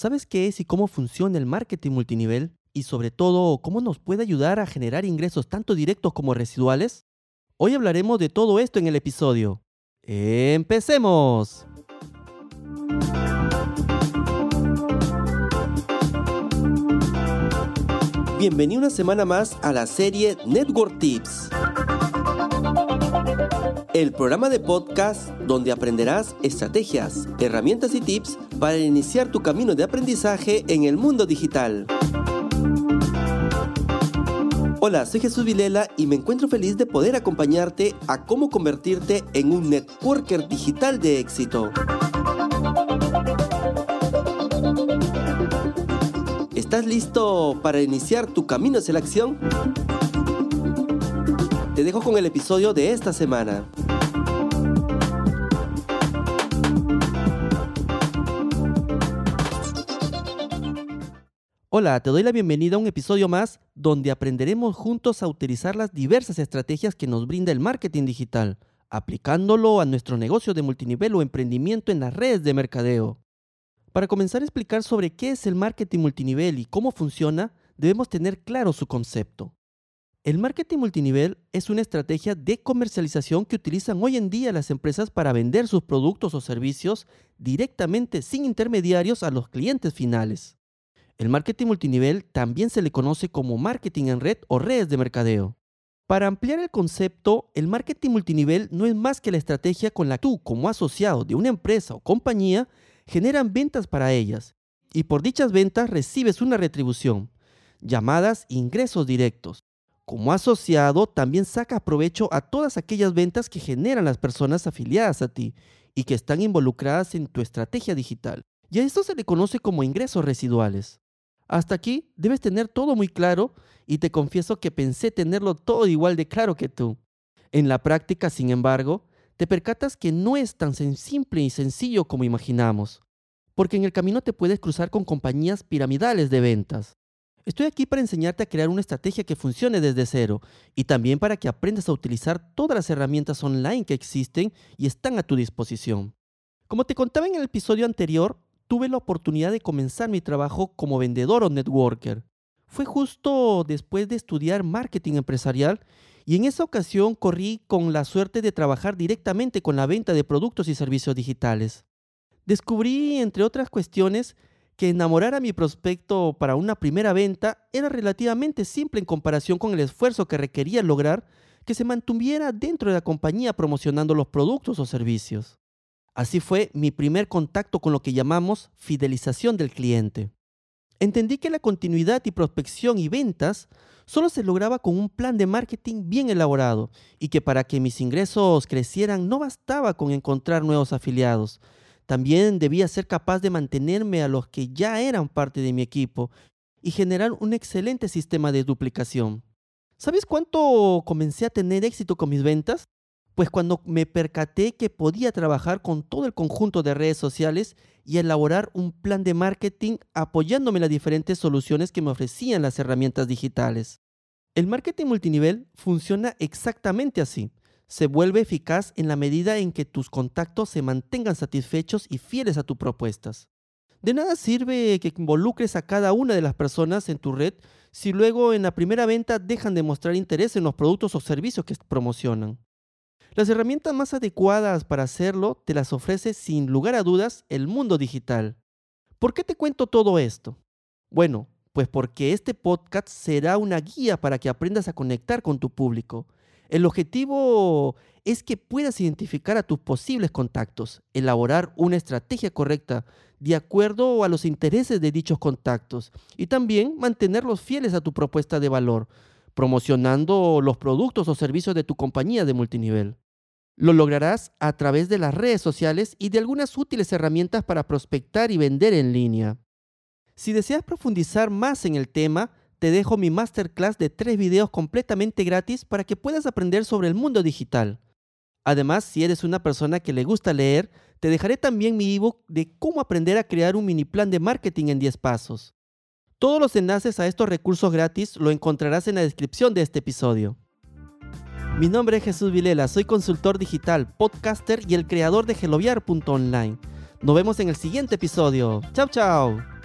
¿Sabes 0.00 0.26
qué 0.26 0.46
es 0.46 0.60
y 0.60 0.64
cómo 0.64 0.86
funciona 0.86 1.38
el 1.38 1.44
marketing 1.44 1.90
multinivel? 1.90 2.52
Y 2.72 2.84
sobre 2.84 3.10
todo, 3.10 3.58
¿cómo 3.58 3.80
nos 3.80 3.98
puede 3.98 4.22
ayudar 4.22 4.60
a 4.60 4.66
generar 4.66 5.04
ingresos 5.04 5.48
tanto 5.48 5.74
directos 5.74 6.12
como 6.12 6.34
residuales? 6.34 7.04
Hoy 7.56 7.74
hablaremos 7.74 8.20
de 8.20 8.28
todo 8.28 8.60
esto 8.60 8.78
en 8.78 8.86
el 8.86 8.94
episodio. 8.94 9.60
¡Empecemos! 10.02 11.66
Bienvenido 18.38 18.78
una 18.78 18.90
semana 18.90 19.24
más 19.24 19.58
a 19.62 19.72
la 19.72 19.88
serie 19.88 20.36
Network 20.46 20.96
Tips 21.00 21.50
el 24.02 24.12
programa 24.12 24.48
de 24.48 24.60
podcast 24.60 25.30
donde 25.48 25.72
aprenderás 25.72 26.36
estrategias, 26.44 27.26
herramientas 27.40 27.96
y 27.96 28.00
tips 28.00 28.38
para 28.60 28.76
iniciar 28.76 29.32
tu 29.32 29.42
camino 29.42 29.74
de 29.74 29.82
aprendizaje 29.82 30.64
en 30.68 30.84
el 30.84 30.96
mundo 30.96 31.26
digital. 31.26 31.84
Hola, 34.78 35.04
soy 35.04 35.18
Jesús 35.18 35.44
Vilela 35.44 35.88
y 35.96 36.06
me 36.06 36.14
encuentro 36.14 36.46
feliz 36.46 36.76
de 36.76 36.86
poder 36.86 37.16
acompañarte 37.16 37.96
a 38.06 38.24
cómo 38.24 38.50
convertirte 38.50 39.24
en 39.32 39.50
un 39.50 39.68
networker 39.68 40.46
digital 40.46 41.00
de 41.00 41.18
éxito. 41.18 41.72
¿Estás 46.54 46.86
listo 46.86 47.58
para 47.64 47.82
iniciar 47.82 48.28
tu 48.28 48.46
camino 48.46 48.78
hacia 48.78 48.92
la 48.92 49.00
acción? 49.00 49.38
te 51.78 51.84
dejo 51.84 52.02
con 52.02 52.18
el 52.18 52.26
episodio 52.26 52.74
de 52.74 52.90
esta 52.90 53.12
semana. 53.12 53.64
Hola, 61.80 62.00
te 62.00 62.10
doy 62.10 62.24
la 62.24 62.32
bienvenida 62.32 62.74
a 62.74 62.80
un 62.80 62.88
episodio 62.88 63.28
más 63.28 63.60
donde 63.76 64.10
aprenderemos 64.10 64.74
juntos 64.74 65.22
a 65.22 65.28
utilizar 65.28 65.76
las 65.76 65.92
diversas 65.92 66.40
estrategias 66.40 66.96
que 66.96 67.06
nos 67.06 67.28
brinda 67.28 67.52
el 67.52 67.60
marketing 67.60 68.04
digital, 68.04 68.58
aplicándolo 68.90 69.80
a 69.80 69.84
nuestro 69.84 70.16
negocio 70.16 70.54
de 70.54 70.62
multinivel 70.62 71.14
o 71.14 71.22
emprendimiento 71.22 71.92
en 71.92 72.00
las 72.00 72.12
redes 72.12 72.42
de 72.42 72.52
mercadeo. 72.52 73.20
Para 73.92 74.08
comenzar 74.08 74.42
a 74.42 74.44
explicar 74.44 74.82
sobre 74.82 75.14
qué 75.14 75.30
es 75.30 75.46
el 75.46 75.54
marketing 75.54 76.00
multinivel 76.00 76.58
y 76.58 76.64
cómo 76.64 76.90
funciona, 76.90 77.54
debemos 77.76 78.08
tener 78.08 78.40
claro 78.40 78.72
su 78.72 78.88
concepto. 78.88 79.54
El 80.24 80.38
marketing 80.38 80.78
multinivel 80.78 81.38
es 81.52 81.70
una 81.70 81.82
estrategia 81.82 82.34
de 82.34 82.60
comercialización 82.60 83.44
que 83.44 83.54
utilizan 83.54 84.02
hoy 84.02 84.16
en 84.16 84.30
día 84.30 84.50
las 84.50 84.72
empresas 84.72 85.12
para 85.12 85.32
vender 85.32 85.68
sus 85.68 85.84
productos 85.84 86.34
o 86.34 86.40
servicios 86.40 87.06
directamente 87.38 88.22
sin 88.22 88.44
intermediarios 88.44 89.22
a 89.22 89.30
los 89.30 89.48
clientes 89.48 89.94
finales. 89.94 90.57
El 91.18 91.28
marketing 91.30 91.66
multinivel 91.66 92.24
también 92.24 92.70
se 92.70 92.80
le 92.80 92.92
conoce 92.92 93.28
como 93.28 93.58
marketing 93.58 94.04
en 94.04 94.20
red 94.20 94.38
o 94.46 94.60
redes 94.60 94.88
de 94.88 94.96
mercadeo. 94.96 95.56
Para 96.06 96.28
ampliar 96.28 96.60
el 96.60 96.70
concepto, 96.70 97.50
el 97.54 97.66
marketing 97.66 98.10
multinivel 98.10 98.68
no 98.70 98.86
es 98.86 98.94
más 98.94 99.20
que 99.20 99.32
la 99.32 99.36
estrategia 99.36 99.90
con 99.90 100.08
la 100.08 100.18
que 100.18 100.22
tú, 100.22 100.40
como 100.44 100.68
asociado 100.68 101.24
de 101.24 101.34
una 101.34 101.48
empresa 101.48 101.94
o 101.94 102.00
compañía, 102.00 102.68
generan 103.04 103.52
ventas 103.52 103.88
para 103.88 104.12
ellas 104.12 104.54
y 104.92 105.02
por 105.02 105.20
dichas 105.22 105.50
ventas 105.50 105.90
recibes 105.90 106.40
una 106.40 106.56
retribución, 106.56 107.30
llamadas 107.80 108.46
ingresos 108.48 109.04
directos. 109.04 109.64
Como 110.04 110.32
asociado, 110.32 111.08
también 111.08 111.44
saca 111.44 111.84
provecho 111.84 112.32
a 112.32 112.42
todas 112.42 112.76
aquellas 112.76 113.12
ventas 113.12 113.50
que 113.50 113.58
generan 113.58 114.04
las 114.04 114.18
personas 114.18 114.68
afiliadas 114.68 115.20
a 115.20 115.28
ti 115.28 115.52
y 115.96 116.04
que 116.04 116.14
están 116.14 116.40
involucradas 116.40 117.16
en 117.16 117.26
tu 117.26 117.40
estrategia 117.40 117.96
digital. 117.96 118.42
Y 118.70 118.78
a 118.78 118.84
esto 118.84 119.02
se 119.02 119.16
le 119.16 119.24
conoce 119.24 119.58
como 119.58 119.82
ingresos 119.82 120.24
residuales. 120.24 121.00
Hasta 121.48 121.74
aquí 121.74 122.12
debes 122.16 122.40
tener 122.40 122.68
todo 122.68 122.94
muy 122.94 123.08
claro 123.08 123.54
y 123.86 123.98
te 123.98 124.10
confieso 124.10 124.60
que 124.60 124.70
pensé 124.70 125.10
tenerlo 125.10 125.54
todo 125.54 125.86
igual 125.86 126.14
de 126.14 126.28
claro 126.28 126.54
que 126.54 126.68
tú. 126.68 126.98
En 127.50 127.68
la 127.68 127.82
práctica, 127.82 128.28
sin 128.28 128.50
embargo, 128.50 129.06
te 129.38 129.46
percatas 129.46 129.96
que 129.96 130.12
no 130.12 130.36
es 130.36 130.56
tan 130.56 130.74
simple 130.74 131.40
y 131.40 131.48
sencillo 131.48 132.04
como 132.04 132.24
imaginamos, 132.24 133.00
porque 133.54 133.76
en 133.76 133.84
el 133.84 133.92
camino 133.92 134.20
te 134.20 134.34
puedes 134.34 134.60
cruzar 134.60 134.90
con 134.90 135.04
compañías 135.04 135.62
piramidales 135.62 136.28
de 136.28 136.40
ventas. 136.40 136.98
Estoy 137.46 137.64
aquí 137.64 137.86
para 137.86 138.02
enseñarte 138.02 138.42
a 138.42 138.48
crear 138.48 138.68
una 138.68 138.82
estrategia 138.82 139.24
que 139.24 139.34
funcione 139.34 139.80
desde 139.80 140.04
cero 140.04 140.42
y 140.74 140.84
también 140.84 141.18
para 141.18 141.38
que 141.38 141.48
aprendas 141.48 141.88
a 141.88 141.92
utilizar 141.92 142.52
todas 142.54 142.76
las 142.76 142.90
herramientas 142.90 143.42
online 143.42 143.86
que 143.86 143.94
existen 143.94 144.52
y 144.76 144.86
están 144.86 145.18
a 145.18 145.22
tu 145.22 145.34
disposición. 145.34 146.14
Como 146.66 146.84
te 146.84 146.94
contaba 146.94 147.26
en 147.26 147.36
el 147.36 147.44
episodio 147.44 147.86
anterior, 147.86 148.38
tuve 148.68 148.88
la 148.88 148.98
oportunidad 148.98 149.50
de 149.50 149.60
comenzar 149.60 150.08
mi 150.08 150.20
trabajo 150.20 150.74
como 150.76 150.98
vendedor 150.98 151.42
o 151.42 151.50
networker. 151.50 152.22
Fue 152.66 152.84
justo 152.84 153.64
después 153.66 154.08
de 154.08 154.16
estudiar 154.16 154.62
marketing 154.62 155.14
empresarial 155.14 155.80
y 156.26 156.36
en 156.36 156.44
esa 156.44 156.62
ocasión 156.62 157.14
corrí 157.14 157.62
con 157.66 157.94
la 157.94 158.04
suerte 158.04 158.42
de 158.42 158.52
trabajar 158.52 158.98
directamente 158.98 159.62
con 159.62 159.76
la 159.76 159.86
venta 159.86 160.12
de 160.12 160.22
productos 160.22 160.68
y 160.68 160.74
servicios 160.74 161.16
digitales. 161.16 161.86
Descubrí, 162.44 163.16
entre 163.16 163.42
otras 163.42 163.70
cuestiones, 163.70 164.36
que 164.76 164.90
enamorar 164.90 165.34
a 165.34 165.40
mi 165.40 165.52
prospecto 165.52 166.36
para 166.38 166.54
una 166.54 166.76
primera 166.76 167.12
venta 167.12 167.66
era 167.72 167.88
relativamente 167.88 168.64
simple 168.64 169.00
en 169.00 169.06
comparación 169.06 169.58
con 169.58 169.72
el 169.72 169.80
esfuerzo 169.80 170.28
que 170.28 170.36
requería 170.36 170.82
lograr 170.82 171.26
que 171.64 171.74
se 171.74 171.84
mantuviera 171.84 172.52
dentro 172.52 172.90
de 172.90 172.94
la 172.94 173.00
compañía 173.00 173.54
promocionando 173.54 174.14
los 174.14 174.28
productos 174.28 174.78
o 174.78 174.86
servicios. 174.86 175.57
Así 176.18 176.40
fue 176.40 176.68
mi 176.74 176.90
primer 176.90 177.28
contacto 177.28 177.78
con 177.78 177.92
lo 177.92 178.02
que 178.02 178.12
llamamos 178.12 178.72
fidelización 178.74 179.56
del 179.56 179.70
cliente. 179.70 180.32
Entendí 180.98 181.38
que 181.38 181.48
la 181.48 181.60
continuidad 181.60 182.22
y 182.24 182.32
prospección 182.32 182.98
y 182.98 183.08
ventas 183.08 183.68
solo 184.04 184.28
se 184.28 184.42
lograba 184.42 184.80
con 184.80 184.98
un 184.98 185.10
plan 185.10 185.38
de 185.38 185.46
marketing 185.46 186.08
bien 186.08 186.28
elaborado 186.28 186.90
y 187.20 187.28
que 187.28 187.40
para 187.40 187.62
que 187.62 187.78
mis 187.78 188.00
ingresos 188.00 188.66
crecieran 188.66 189.28
no 189.28 189.38
bastaba 189.38 189.94
con 189.94 190.10
encontrar 190.10 190.64
nuevos 190.64 190.92
afiliados, 190.92 191.60
también 192.04 192.58
debía 192.58 192.88
ser 192.88 193.06
capaz 193.06 193.38
de 193.38 193.50
mantenerme 193.50 194.20
a 194.20 194.26
los 194.26 194.48
que 194.48 194.70
ya 194.70 195.00
eran 195.00 195.28
parte 195.28 195.60
de 195.60 195.72
mi 195.72 195.82
equipo 195.82 196.32
y 196.82 196.90
generar 196.90 197.30
un 197.38 197.52
excelente 197.52 198.08
sistema 198.08 198.50
de 198.50 198.64
duplicación. 198.64 199.44
¿Sabes 199.98 200.26
cuánto 200.26 201.00
comencé 201.06 201.46
a 201.46 201.50
tener 201.50 201.84
éxito 201.84 202.16
con 202.16 202.28
mis 202.28 202.42
ventas? 202.42 202.88
Pues 203.38 203.50
cuando 203.50 203.80
me 203.84 204.04
percaté 204.04 204.74
que 204.74 204.90
podía 204.90 205.30
trabajar 205.30 205.80
con 205.80 206.02
todo 206.02 206.26
el 206.26 206.34
conjunto 206.34 206.82
de 206.82 206.92
redes 206.92 207.18
sociales 207.18 207.76
y 208.04 208.18
elaborar 208.18 208.68
un 208.74 208.90
plan 208.90 209.22
de 209.22 209.32
marketing 209.32 209.98
apoyándome 210.12 210.78
en 210.78 210.80
las 210.80 210.90
diferentes 210.90 211.38
soluciones 211.38 211.92
que 211.92 212.02
me 212.02 212.10
ofrecían 212.10 212.62
las 212.62 212.80
herramientas 212.80 213.28
digitales. 213.28 214.00
El 214.56 214.66
marketing 214.66 215.06
multinivel 215.06 215.68
funciona 215.76 216.34
exactamente 216.40 217.20
así 217.20 217.52
se 217.86 218.08
vuelve 218.08 218.40
eficaz 218.40 218.92
en 218.96 219.06
la 219.06 219.14
medida 219.14 219.58
en 219.58 219.70
que 219.70 219.84
tus 219.84 220.10
contactos 220.10 220.70
se 220.70 220.82
mantengan 220.82 221.36
satisfechos 221.36 222.06
y 222.08 222.18
fieles 222.18 222.58
a 222.58 222.64
tus 222.64 222.76
propuestas. 222.76 223.48
De 224.02 224.14
nada 224.14 224.34
sirve 224.34 224.98
que 224.98 225.12
involucres 225.16 225.76
a 225.76 225.82
cada 225.82 226.12
una 226.12 226.34
de 226.34 226.42
las 226.42 226.54
personas 226.54 227.08
en 227.08 227.18
tu 227.18 227.30
red 227.30 227.54
si 227.92 228.12
luego 228.12 228.52
en 228.52 228.62
la 228.62 228.74
primera 228.74 229.06
venta 229.06 229.38
dejan 229.38 229.76
de 229.76 229.84
mostrar 229.84 230.16
interés 230.16 230.56
en 230.56 230.64
los 230.64 230.74
productos 230.74 231.14
o 231.14 231.20
servicios 231.20 231.64
que 231.64 231.76
promocionan. 231.86 232.58
Las 233.38 233.48
herramientas 233.48 233.94
más 233.94 234.14
adecuadas 234.14 234.82
para 234.82 235.04
hacerlo 235.04 235.62
te 235.64 235.72
las 235.72 235.92
ofrece 235.92 236.34
sin 236.34 236.66
lugar 236.66 236.96
a 236.96 237.04
dudas 237.04 237.44
el 237.48 237.68
mundo 237.68 237.96
digital. 237.96 238.56
¿Por 239.20 239.32
qué 239.32 239.44
te 239.44 239.54
cuento 239.54 239.86
todo 239.86 240.18
esto? 240.18 240.58
Bueno, 241.08 241.46
pues 241.72 241.86
porque 241.86 242.32
este 242.32 242.52
podcast 242.52 243.06
será 243.06 243.56
una 243.56 243.78
guía 243.78 244.20
para 244.20 244.38
que 244.38 244.48
aprendas 244.48 244.88
a 244.88 244.92
conectar 244.92 245.40
con 245.40 245.60
tu 245.60 245.70
público 245.70 246.26
el 246.68 246.84
objetivo 246.84 247.94
es 248.24 248.42
que 248.42 248.56
puedas 248.56 249.00
identificar 249.00 249.56
a 249.56 249.62
tus 249.62 249.78
posibles 249.78 250.32
contactos, 250.32 251.02
elaborar 251.14 251.72
una 251.76 251.94
estrategia 251.94 252.50
correcta 252.50 253.04
de 253.38 253.54
acuerdo 253.54 254.24
a 254.24 254.28
los 254.28 254.44
intereses 254.44 255.00
de 255.00 255.12
dichos 255.12 255.38
contactos 255.38 256.10
y 256.36 256.48
también 256.48 256.96
mantenerlos 256.98 257.60
fieles 257.60 257.94
a 257.94 258.00
tu 258.00 258.12
propuesta 258.12 258.58
de 258.58 258.68
valor, 258.68 259.06
promocionando 259.54 260.60
los 260.60 260.76
productos 260.76 261.28
o 261.28 261.36
servicios 261.36 261.76
de 261.76 261.84
tu 261.84 261.94
compañía 261.94 262.44
de 262.44 262.52
multinivel. 262.52 263.16
Lo 263.80 263.92
lograrás 263.92 264.50
a 264.58 264.76
través 264.76 265.08
de 265.08 265.18
las 265.18 265.32
redes 265.32 265.62
sociales 265.62 266.16
y 266.18 266.30
de 266.30 266.40
algunas 266.40 266.76
útiles 266.76 267.12
herramientas 267.12 267.62
para 267.62 267.86
prospectar 267.86 268.50
y 268.50 268.56
vender 268.56 268.92
en 268.92 269.12
línea. 269.12 269.56
Si 270.34 270.52
deseas 270.52 270.82
profundizar 270.82 271.48
más 271.48 271.84
en 271.84 271.94
el 271.94 272.08
tema, 272.08 272.50
te 272.80 272.90
dejo 272.90 273.16
mi 273.16 273.30
masterclass 273.30 273.96
de 273.96 274.10
tres 274.10 274.36
videos 274.36 274.70
completamente 274.70 275.44
gratis 275.44 275.84
para 275.84 276.02
que 276.02 276.16
puedas 276.16 276.44
aprender 276.44 276.84
sobre 276.84 277.06
el 277.06 277.14
mundo 277.14 277.44
digital. 277.44 278.00
Además, 278.64 279.04
si 279.04 279.22
eres 279.22 279.44
una 279.44 279.62
persona 279.62 280.00
que 280.00 280.12
le 280.12 280.24
gusta 280.24 280.52
leer, 280.52 280.90
te 281.20 281.28
dejaré 281.28 281.56
también 281.56 281.96
mi 281.96 282.16
ebook 282.16 282.42
de 282.48 282.74
cómo 282.80 283.00
aprender 283.00 283.38
a 283.38 283.44
crear 283.44 283.76
un 283.76 283.86
mini 283.86 284.04
plan 284.04 284.28
de 284.28 284.40
marketing 284.40 284.88
en 284.88 284.98
10 284.98 285.18
pasos. 285.18 285.76
Todos 286.40 286.60
los 286.60 286.74
enlaces 286.74 287.20
a 287.20 287.28
estos 287.28 287.48
recursos 287.48 287.92
gratis 287.92 288.36
lo 288.38 288.50
encontrarás 288.50 289.06
en 289.06 289.14
la 289.14 289.20
descripción 289.20 289.72
de 289.72 289.82
este 289.82 290.00
episodio. 290.00 290.56
Mi 291.78 291.88
nombre 291.88 292.16
es 292.16 292.24
Jesús 292.24 292.50
Vilela, 292.50 292.88
soy 292.88 293.04
consultor 293.04 293.56
digital, 293.56 294.08
podcaster 294.16 294.80
y 294.88 294.94
el 294.94 295.06
creador 295.06 295.46
de 295.46 295.54
geloviar.online. 295.54 296.76
Nos 297.22 297.36
vemos 297.36 297.60
en 297.60 297.68
el 297.68 297.76
siguiente 297.76 298.16
episodio. 298.16 298.80
Chao, 298.94 299.06
chao. 299.06 299.77